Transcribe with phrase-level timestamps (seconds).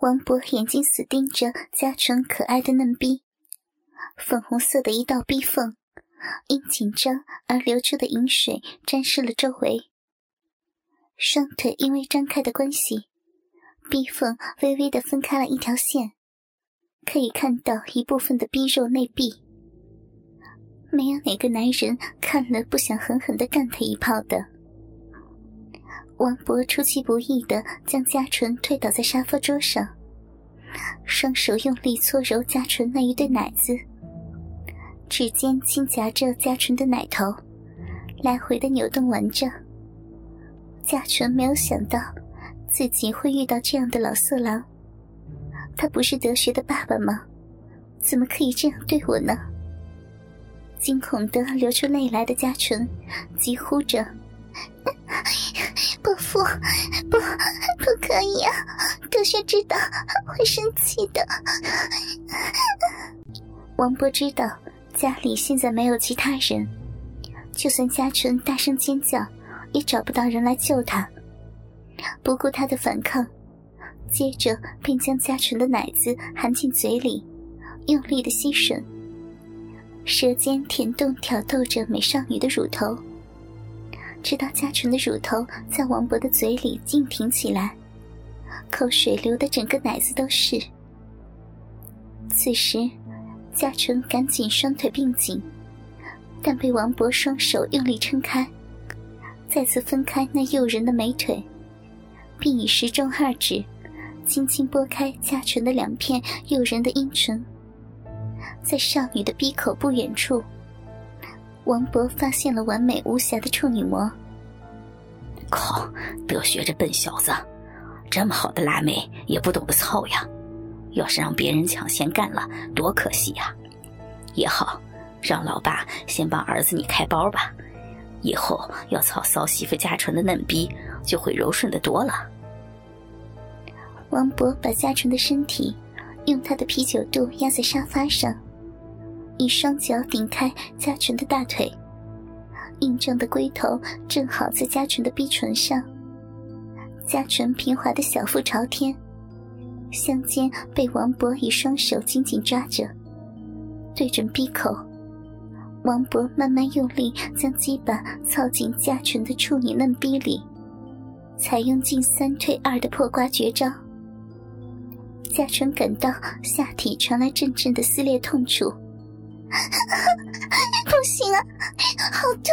[0.00, 3.22] 王博眼睛死盯着嘉纯可爱的嫩逼，
[4.16, 5.76] 粉红色的一道逼缝，
[6.48, 9.90] 因紧张而流出的饮水沾湿了周围。
[11.18, 13.08] 双腿因为张开的关系，
[13.90, 16.12] 逼缝微微的分开了一条线，
[17.04, 19.42] 可以看到一部分的逼肉内壁。
[20.90, 24.46] 没有哪个男人看了不想狠狠的干他一炮的。
[26.20, 29.88] 王博出其不意的将嘉纯推倒在沙发桌上，
[31.06, 33.74] 双手用力搓揉嘉纯那一对奶子，
[35.08, 37.34] 指尖轻夹着嘉纯的奶头，
[38.22, 39.50] 来回的扭动玩着。
[40.82, 41.98] 嘉纯没有想到
[42.68, 44.62] 自己会遇到这样的老色狼，
[45.74, 47.22] 他不是德学的爸爸吗？
[47.98, 49.38] 怎么可以这样对我呢？
[50.78, 52.86] 惊恐的流出泪来的嘉纯，
[53.38, 54.06] 急呼着。
[56.02, 56.38] 伯父，
[57.10, 58.52] 不，不可以啊！
[59.10, 59.76] 德轩知道
[60.26, 61.26] 会生气的。
[63.76, 64.50] 王波知道
[64.94, 66.66] 家里现在没有其他人，
[67.52, 69.24] 就算嘉纯大声尖叫，
[69.72, 71.08] 也找不到人来救他。
[72.22, 73.26] 不顾他的反抗，
[74.10, 77.24] 接着便将嘉纯的奶子含进嘴里，
[77.86, 78.82] 用力的吸吮，
[80.04, 82.96] 舌尖舔动挑逗着美少女的乳头。
[84.22, 87.74] 直到嘉纯的乳头在王博的嘴里硬挺起来，
[88.70, 90.60] 口水流的整个奶子都是。
[92.28, 92.78] 此时，
[93.54, 95.42] 嘉纯赶紧双腿并紧，
[96.42, 98.46] 但被王博双手用力撑开，
[99.48, 101.42] 再次分开那诱人的美腿，
[102.38, 103.64] 并以食中二指
[104.24, 107.44] 轻轻拨开嘉纯的两片诱人的阴唇，
[108.62, 110.42] 在少女的鼻口不远处。
[111.70, 114.10] 王博发现了完美无瑕的处女膜。
[115.48, 115.88] 靠，
[116.26, 117.32] 德学这笨小子，
[118.10, 120.26] 这么好的辣妹也不懂得操呀！
[120.94, 123.54] 要是让别人抢先干了，多可惜呀！
[124.34, 124.80] 也好，
[125.22, 127.52] 让老爸先帮儿子你开包吧，
[128.20, 130.68] 以后要操骚媳妇家纯的嫩逼，
[131.04, 132.14] 就会柔顺的多了。
[134.10, 135.76] 王博把家纯的身体
[136.24, 138.34] 用他的啤酒肚压在沙发上。
[139.40, 141.72] 以双脚顶开嘉纯的大腿，
[142.80, 145.82] 硬胀的龟头正好在嘉纯的逼唇上。
[147.06, 148.94] 嘉纯平滑的小腹朝天，
[149.90, 152.86] 香肩被王博以双手紧紧抓着，
[153.96, 154.76] 对准逼口。
[155.84, 160.42] 王博慢慢用力将鸡巴操进嘉纯的处女嫩逼里，
[161.38, 163.72] 采用进三退二的破瓜绝招。
[165.30, 166.12] 嘉纯感到
[166.42, 168.70] 下体传来阵阵的撕裂痛楚。
[170.86, 171.42] 不行啊，
[172.12, 172.52] 好痛！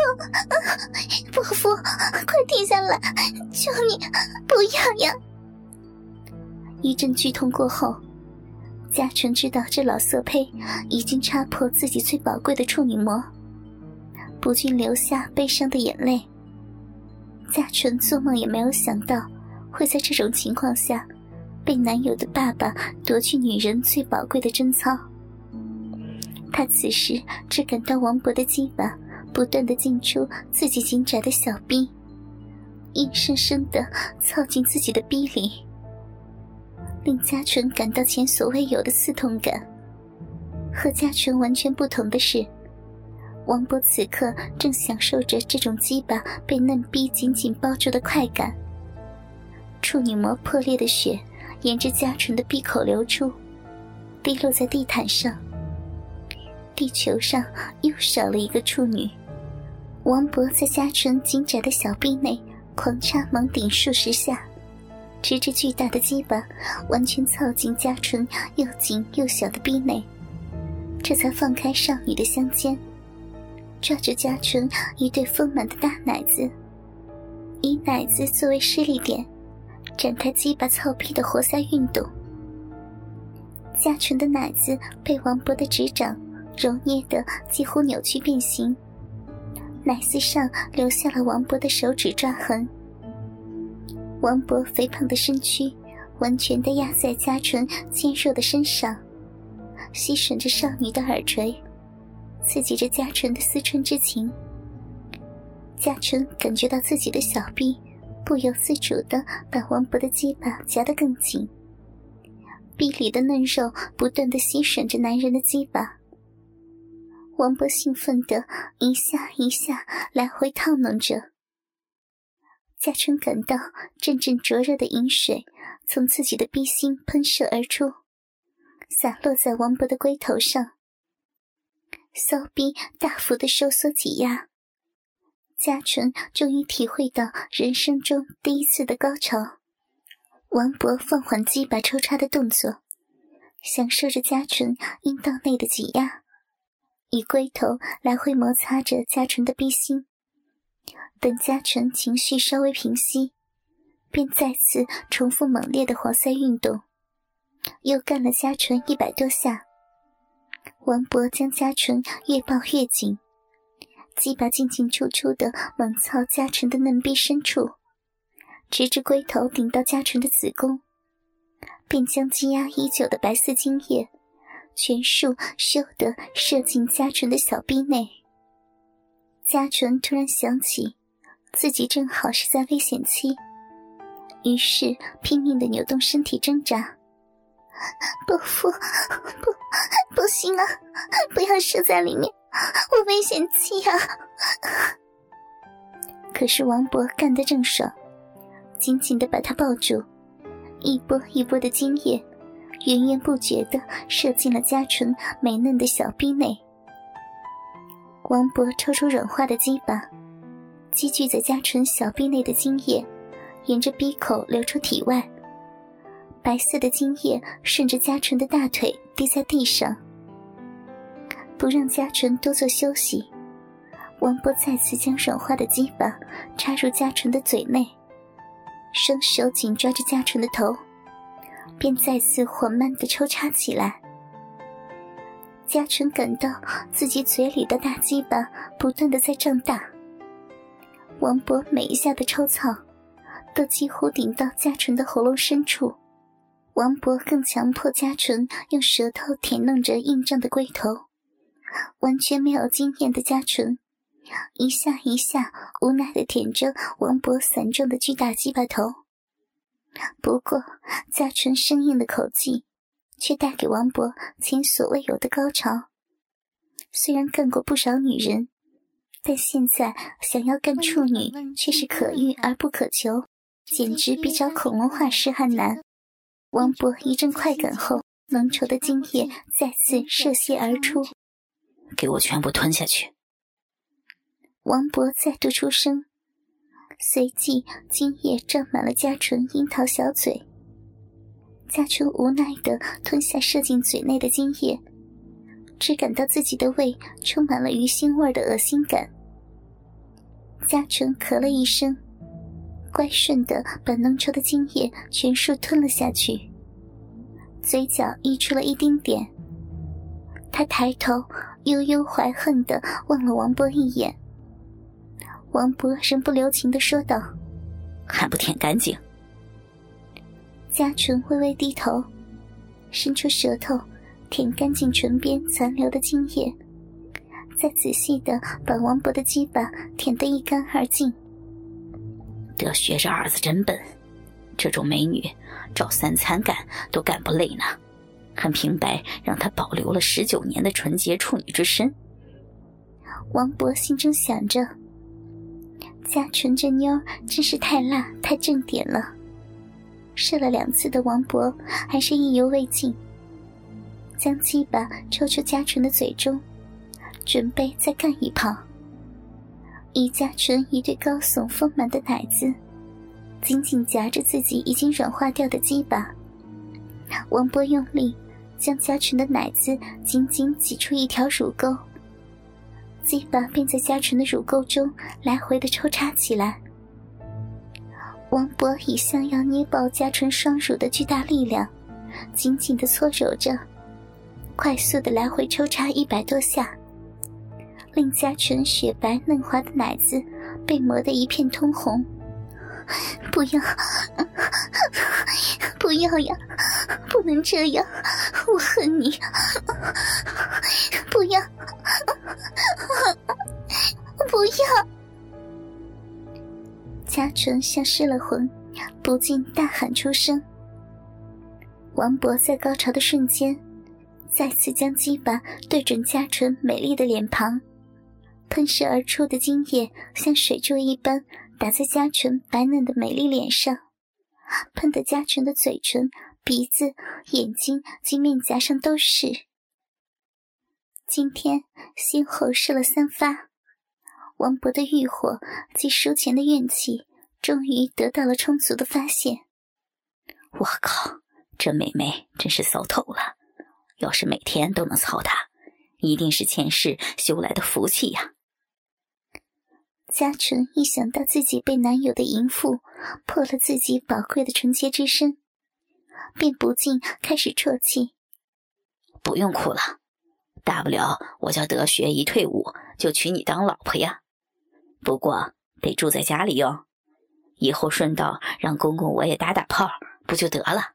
[1.32, 3.00] 伯父，快停下来！
[3.52, 3.98] 求你
[4.48, 5.14] 不要呀！
[6.82, 7.96] 一阵剧痛过后，
[8.92, 10.48] 嘉纯知道这老色胚
[10.90, 13.24] 已经插破自己最宝贵的处女膜，
[14.40, 16.22] 不禁流下悲伤的眼泪。
[17.52, 19.26] 嘉纯做梦也没有想到，
[19.72, 21.06] 会在这种情况下，
[21.64, 22.74] 被男友的爸爸
[23.06, 24.98] 夺去女人最宝贵的贞操。
[26.52, 28.98] 他此时只感到王博的鸡巴
[29.34, 31.90] 不断的进出自己紧窄的小臂，
[32.94, 33.86] 硬生生的
[34.20, 35.64] 操进自己的逼里，
[37.04, 39.62] 令嘉纯感到前所未有的刺痛感。
[40.74, 42.46] 和嘉纯完全不同的是，
[43.46, 48.54] 王博此刻正享受着这种鸡巴被嫩逼紧紧抱住的快感。
[49.82, 51.20] 处女膜破裂的血
[51.62, 53.32] 沿着嘉纯的闭口流出，
[54.24, 55.36] 滴落在地毯上。
[56.78, 57.44] 地球上
[57.82, 59.10] 又少了一个处女。
[60.04, 62.40] 王博在嘉纯紧窄的小臂内
[62.76, 64.46] 狂插猛顶数十下，
[65.20, 66.42] 直至巨大的鸡巴
[66.88, 68.26] 完全操进嘉纯
[68.58, 70.02] 又紧又小的臂内，
[71.04, 72.78] 这才放开少女的香肩，
[73.82, 76.48] 抓着嘉纯一对丰满的大奶子，
[77.62, 79.26] 以奶子作为施力点，
[79.98, 82.08] 展开鸡巴操逼的活塞运动。
[83.80, 86.16] 嘉纯的奶子被王博的指掌。
[86.58, 88.76] 揉捏的几乎扭曲变形，
[89.84, 92.68] 奶丝上留下了王博的手指抓痕。
[94.22, 95.72] 王博肥胖的身躯
[96.20, 98.98] 完全的压在嘉纯纤弱的身上，
[99.94, 101.56] 吸吮着少女的耳垂，
[102.44, 104.30] 刺激着嘉纯的思春之情。
[105.78, 107.78] 嘉纯感觉到自己的小臂
[108.26, 111.48] 不由自主的把王博的鸡巴夹得更紧，
[112.76, 115.97] 臂里的嫩肉不断的吸吮着男人的鸡巴。
[117.38, 118.48] 王博兴奋的
[118.80, 121.32] 一下一下来回套弄着，
[122.80, 123.56] 嘉春感到
[124.00, 125.46] 阵阵灼热的饮水
[125.88, 127.94] 从自己的逼心喷射而出，
[128.90, 130.72] 洒落在王博的龟头上。
[132.12, 134.48] 骚逼大幅的收缩挤压，
[135.56, 139.60] 嘉纯终于体会到人生中第一次的高潮。
[140.50, 142.82] 王博放缓鸡巴抽插的动作，
[143.62, 146.24] 享受着嘉纯阴道内的挤压，
[147.10, 150.06] 以龟头来回摩擦着嘉纯的逼心。
[151.20, 153.34] 等嘉纯情绪稍微平息，
[154.12, 156.82] 便再次重复猛烈的活塞运动，
[157.82, 159.66] 又干了嘉纯一百多下。
[160.86, 163.18] 王博将嘉纯越抱越紧，
[164.16, 167.72] 鸡巴进进出出的猛操嘉纯的嫩壁深处，
[168.70, 170.82] 直至龟头顶到嘉纯的子宫，
[171.88, 174.10] 便将积压已久的白色精液
[174.78, 178.08] 全数咻的射进嘉纯的小臂内。
[179.44, 180.96] 嘉纯突然想起，
[181.52, 183.36] 自己正好是在危险期，
[184.44, 186.96] 于是拼命的扭动身体挣扎。
[188.28, 188.70] 伯父，
[189.42, 190.64] 不，不行啊！
[191.34, 192.32] 不要射在里面，
[192.92, 193.98] 我危险期啊！
[196.36, 197.92] 可是王博干得正爽，
[198.78, 200.04] 紧紧的把他抱住，
[200.82, 202.24] 一波一波的精液
[202.86, 206.58] 源源不绝地射进了嘉纯美嫩的小臂内。
[208.30, 210.02] 王博抽出软化的鸡巴，
[210.92, 213.06] 积聚在嘉纯小臂内的精液，
[213.66, 215.28] 沿着鼻口流出体外。
[216.44, 219.96] 白色的精液顺着嘉纯的大腿滴在地上，
[221.58, 223.26] 不让嘉纯多做休息。
[224.20, 226.18] 王波再次将软化的鸡巴
[226.58, 227.86] 插入嘉纯的嘴内，
[228.94, 230.76] 双手紧抓着嘉纯的头，
[231.78, 234.02] 便再次缓慢的抽插起来。
[235.66, 236.50] 嘉纯感到
[236.92, 239.84] 自己嘴里的大鸡巴不断的在胀大，
[241.20, 242.74] 王博每一下的抽操，
[243.54, 245.94] 都几乎顶到嘉纯的喉咙深处。
[246.76, 251.08] 王博更强迫嘉纯用舌头舔弄着硬胀的龟头，
[252.00, 253.78] 完全没有经验的嘉纯，
[254.54, 255.52] 一下一下
[255.82, 259.07] 无奈的舔着王博散状的巨大鸡巴头。
[260.22, 260.64] 不过，
[261.12, 262.66] 嘉纯生硬的口技，
[263.18, 265.90] 却带给王博前所未有的高潮。
[266.92, 268.50] 虽然干过不少女人，
[269.24, 273.26] 但现在想要干处女，却是可遇而不可求，
[273.66, 275.82] 简直比找恐龙化石还难。
[276.52, 281.06] 王博一阵快感后，浓稠的精液再次射泄而出。
[281.96, 283.14] 给我全部吞下去！
[284.64, 286.06] 王博再度出声，
[287.00, 290.42] 随即精液胀满了嘉纯樱桃小嘴。
[291.70, 294.80] 嘉纯无奈地吞下射进嘴内的精液，
[295.78, 299.08] 只感到自己的胃充满了鱼腥味的恶心感。
[300.68, 301.96] 嘉纯咳了一声。
[302.92, 306.50] 乖顺的把浓稠的精液全数吞了下去，
[307.62, 309.24] 嘴角溢出了一丁点。
[310.52, 311.24] 他抬头，
[311.66, 314.12] 悠悠怀恨的望了王波一眼。
[315.52, 317.22] 王博仍不留情的说道
[318.06, 318.96] ：“还不舔干净？”
[320.72, 322.04] 嘉纯微微低头，
[322.92, 323.80] 伸出舌头
[324.30, 326.54] 舔干净唇边残留的精液，
[327.60, 331.12] 再仔细的把王博的鸡巴舔得一干二净。
[332.58, 333.80] 得学着儿子真笨，
[334.56, 335.24] 这种美女
[335.74, 336.56] 照三餐干
[336.92, 337.64] 都干不累呢，
[338.36, 341.92] 很平白让她保留了十九年的纯洁处女之身。
[343.34, 344.68] 王博心中想着，
[346.08, 349.14] 嘉纯这妞真是太辣太正点了。
[350.16, 352.96] 射了两次的王博还是意犹未尽，
[354.18, 356.40] 将鸡巴抽出嘉纯的嘴中，
[357.26, 358.56] 准备再干一炮。
[359.94, 362.52] 以嘉纯一对高耸丰满的奶子，
[363.42, 366.10] 紧紧夹着自己已经软化掉的鸡巴。
[367.30, 368.16] 王波用力
[368.58, 371.76] 将嘉纯的奶子紧紧挤出一条乳沟，
[373.08, 374.92] 鸡巴便在嘉纯的乳沟中
[375.24, 376.60] 来回的抽插起来。
[378.32, 381.66] 王博以向要捏爆嘉纯双乳的巨大力量，
[382.34, 383.58] 紧紧的搓揉着，
[384.58, 386.70] 快速的来回抽插一百多下。
[387.94, 390.22] 令嘉纯雪白嫩滑的奶子
[390.66, 392.04] 被磨得一片通红。
[393.32, 393.62] 不要，
[395.80, 396.36] 不要呀！
[397.10, 397.86] 不能这样，
[398.48, 399.12] 我恨你！
[401.12, 401.42] 不要，
[404.30, 404.88] 不要！
[407.06, 408.50] 嘉纯像失了魂，
[409.04, 410.42] 不禁大喊出声。
[411.96, 413.58] 王博在高潮的瞬间，
[414.32, 417.60] 再次将鸡巴对准嘉纯美丽的脸庞。
[418.50, 421.22] 喷射而出的精液像水柱一般
[421.60, 423.78] 打在嘉纯白嫩的美丽脸上，
[424.74, 426.10] 喷得嘉纯的嘴唇、
[426.44, 426.94] 鼻子、
[427.32, 429.46] 眼睛及面颊上都是。
[431.08, 431.64] 今天
[431.96, 433.50] 先后射了三发，
[434.38, 435.40] 王博的欲火
[435.74, 437.08] 及输钱的怨气
[437.42, 439.40] 终于得到了充足的发泄。
[440.52, 441.22] 我靠，
[441.58, 443.36] 这美眉真是骚透了！
[443.98, 445.36] 要是每天都能操她，
[445.98, 448.34] 一定是前世修来的福气呀。
[450.14, 452.80] 嘉纯一想到自己被男友的淫妇
[453.26, 455.38] 破了自己宝贵的纯洁之身，
[456.34, 458.14] 便不禁开始啜泣。
[459.22, 460.00] 不用哭了。
[460.64, 464.22] 大不了我叫德学一退伍就娶你当老婆呀，
[465.02, 466.86] 不过得住在家里哟。
[467.56, 469.90] 以后顺道让公公我也打打炮，
[470.26, 470.94] 不就得了？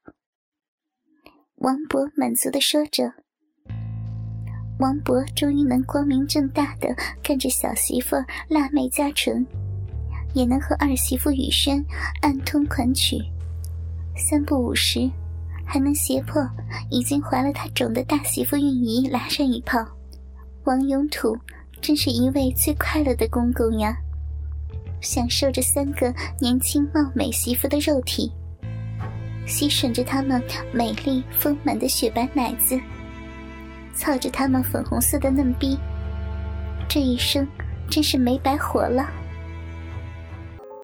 [1.57, 3.15] 王博满足的说着。
[4.83, 8.17] 王博终于能光明正大的看着小媳妇
[8.49, 9.47] 辣妹嘉纯，
[10.35, 11.83] 也能和二媳妇雨轩
[12.21, 13.17] 暗通款曲，
[14.17, 15.09] 三不五时。
[15.65, 16.47] 还能胁迫
[16.91, 19.79] 已经怀了他种的大媳妇韵仪拉上一炮，
[20.65, 21.39] 王永土
[21.81, 23.97] 真是一位最快乐的公公呀！
[25.01, 28.31] 享受着三个年轻貌美媳妇的肉体，
[29.47, 32.79] 吸吮着她们美丽丰满的雪白奶子，
[33.95, 35.79] 操着他们粉红色的嫩逼，
[36.89, 37.47] 这一生
[37.89, 39.07] 真是没白活了。